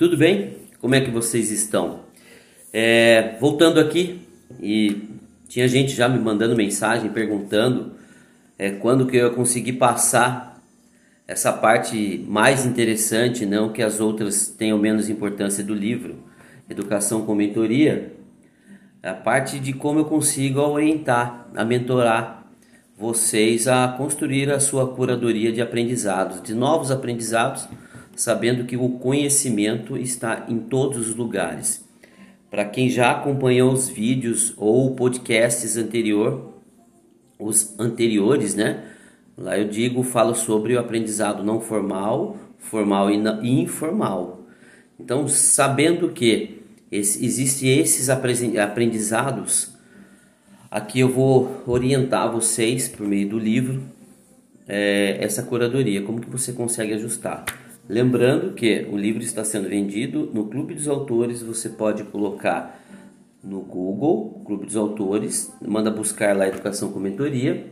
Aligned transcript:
Tudo 0.00 0.16
bem? 0.16 0.56
Como 0.80 0.94
é 0.94 1.00
que 1.02 1.10
vocês 1.10 1.50
estão? 1.50 2.00
É, 2.72 3.36
voltando 3.38 3.78
aqui, 3.78 4.26
e 4.58 5.10
tinha 5.46 5.68
gente 5.68 5.92
já 5.92 6.08
me 6.08 6.18
mandando 6.18 6.56
mensagem 6.56 7.10
perguntando 7.10 7.92
é, 8.58 8.70
quando 8.70 9.06
que 9.06 9.18
eu 9.18 9.28
ia 9.28 9.34
conseguir 9.34 9.74
passar 9.74 10.62
essa 11.28 11.52
parte 11.52 12.24
mais 12.26 12.64
interessante, 12.64 13.44
não 13.44 13.72
que 13.72 13.82
as 13.82 14.00
outras 14.00 14.48
tenham 14.48 14.78
menos 14.78 15.10
importância 15.10 15.62
do 15.62 15.74
livro, 15.74 16.24
Educação 16.68 17.26
com 17.26 17.34
Mentoria, 17.34 18.12
a 19.02 19.12
parte 19.12 19.58
de 19.58 19.74
como 19.74 19.98
eu 19.98 20.06
consigo 20.06 20.60
orientar, 20.60 21.50
a 21.54 21.62
mentorar 21.62 22.39
vocês 23.00 23.66
a 23.66 23.88
construir 23.88 24.50
a 24.50 24.60
sua 24.60 24.86
curadoria 24.94 25.50
de 25.50 25.62
aprendizados, 25.62 26.42
de 26.42 26.52
novos 26.54 26.90
aprendizados 26.90 27.66
sabendo 28.14 28.64
que 28.64 28.76
o 28.76 28.90
conhecimento 28.98 29.96
está 29.96 30.44
em 30.46 30.58
todos 30.58 31.08
os 31.08 31.16
lugares. 31.16 31.82
Para 32.50 32.66
quem 32.66 32.90
já 32.90 33.12
acompanhou 33.12 33.72
os 33.72 33.88
vídeos 33.88 34.52
ou 34.58 34.94
podcasts 34.94 35.78
anterior, 35.78 36.52
os 37.38 37.78
anteriores, 37.80 38.54
né? 38.54 38.84
Lá 39.34 39.58
eu 39.58 39.68
digo, 39.68 40.02
falo 40.02 40.34
sobre 40.34 40.74
o 40.74 40.78
aprendizado 40.78 41.42
não 41.42 41.58
formal, 41.62 42.36
formal 42.58 43.10
e 43.10 43.62
informal. 43.62 44.44
Então, 44.98 45.26
sabendo 45.26 46.10
que 46.10 46.62
esse, 46.92 47.24
existem 47.24 47.78
esses 47.78 48.10
aprendizados, 48.10 49.79
aqui 50.70 51.00
eu 51.00 51.08
vou 51.08 51.62
orientar 51.66 52.30
vocês 52.30 52.86
por 52.88 53.06
meio 53.06 53.28
do 53.28 53.38
livro 53.38 53.82
é, 54.68 55.18
essa 55.20 55.42
curadoria, 55.42 56.02
como 56.02 56.20
que 56.20 56.30
você 56.30 56.52
consegue 56.52 56.94
ajustar. 56.94 57.44
Lembrando 57.88 58.54
que 58.54 58.86
o 58.88 58.96
livro 58.96 59.20
está 59.20 59.42
sendo 59.42 59.68
vendido 59.68 60.30
no 60.32 60.46
Clube 60.46 60.74
dos 60.74 60.86
Autores, 60.86 61.42
você 61.42 61.68
pode 61.68 62.04
colocar 62.04 62.80
no 63.42 63.60
Google, 63.62 64.42
Clube 64.46 64.66
dos 64.66 64.76
Autores, 64.76 65.52
manda 65.60 65.90
buscar 65.90 66.36
lá 66.36 66.46
Educação 66.46 66.92
com 66.92 67.00
Mentoria 67.00 67.66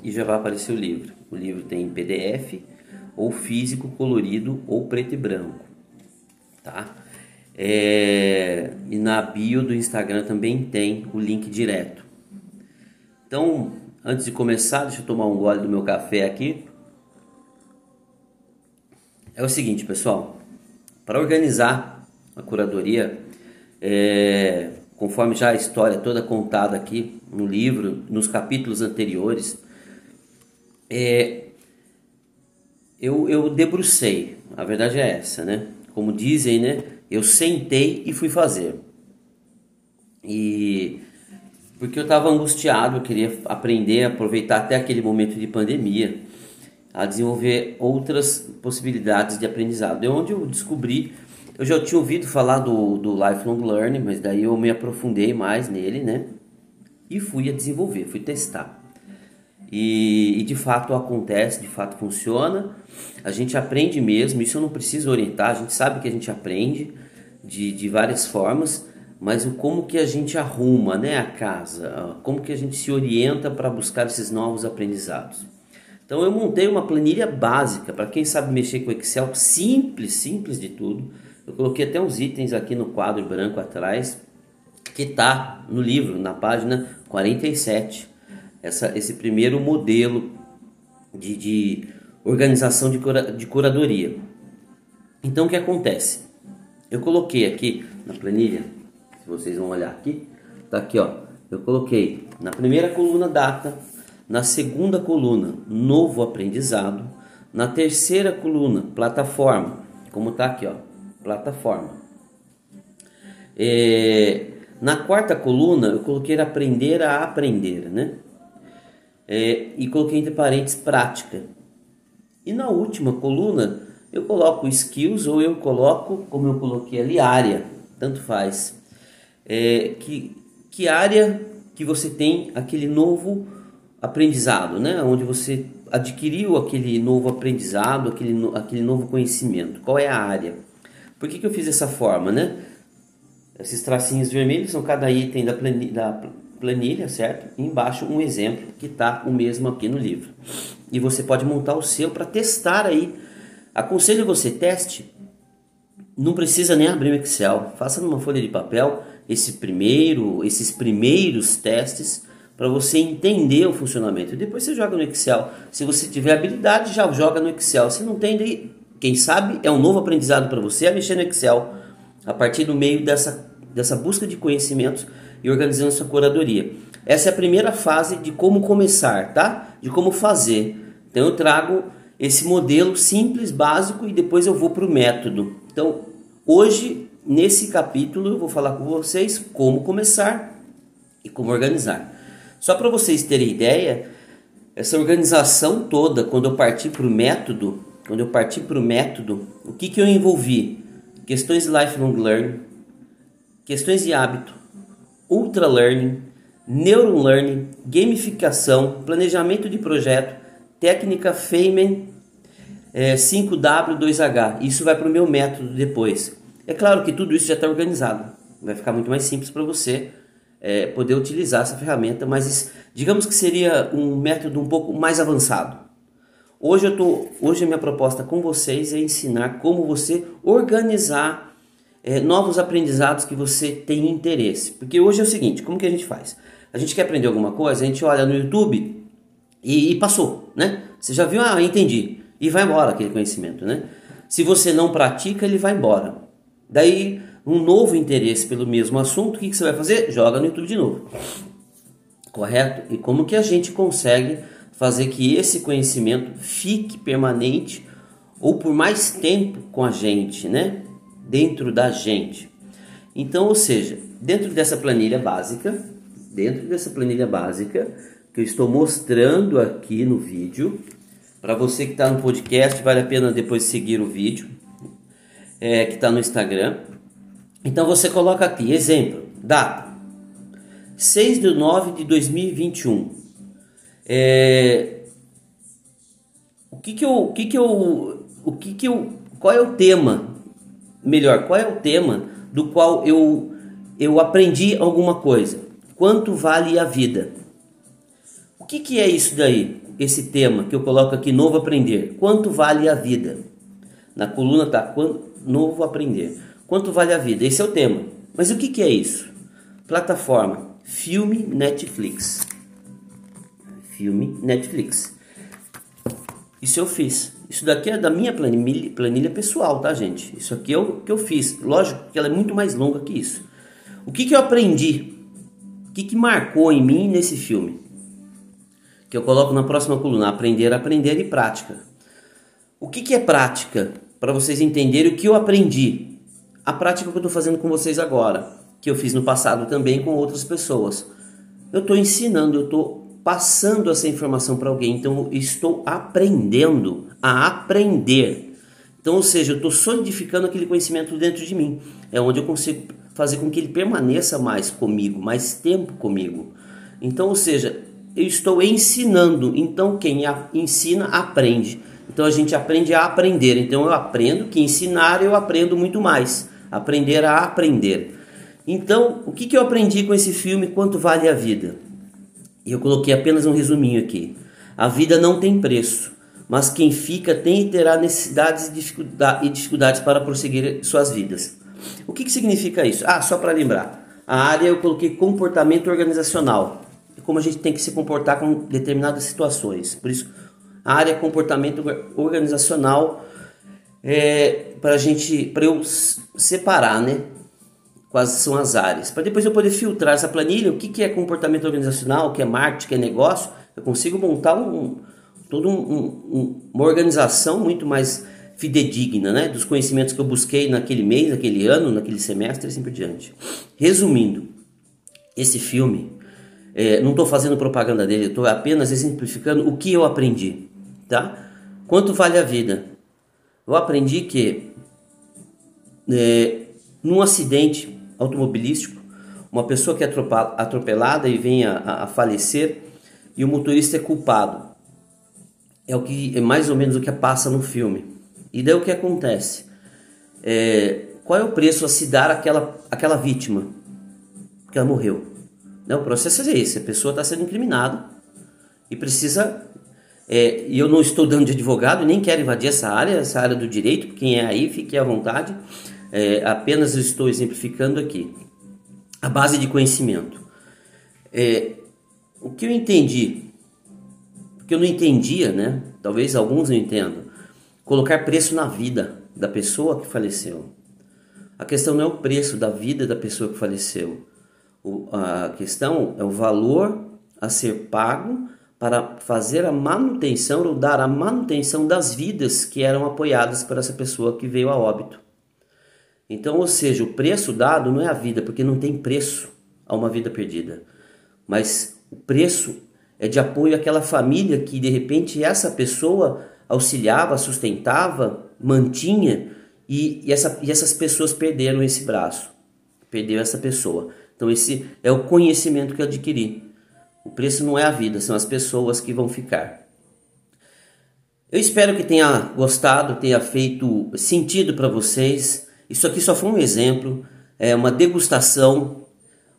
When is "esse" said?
88.94-89.14, 159.28-159.54, 182.18-182.46, 255.36-255.60, 299.98-300.24, 307.44-307.60, 370.14-370.32, 415.36-415.58, 446.58-446.78, 501.82-502.04, 504.50-504.84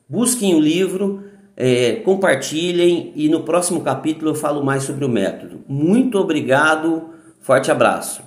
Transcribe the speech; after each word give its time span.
Busquem 0.07 0.53
o 0.53 0.59
livro, 0.59 1.23
é, 1.57 1.93
compartilhem 1.93 3.11
e 3.15 3.27
no 3.27 3.41
próximo 3.41 3.81
capítulo 3.81 4.31
eu 4.31 4.35
falo 4.35 4.63
mais 4.63 4.83
sobre 4.83 5.03
o 5.03 5.09
método. 5.09 5.61
Muito 5.67 6.19
obrigado, 6.19 7.09
forte 7.41 7.71
abraço. 7.71 8.21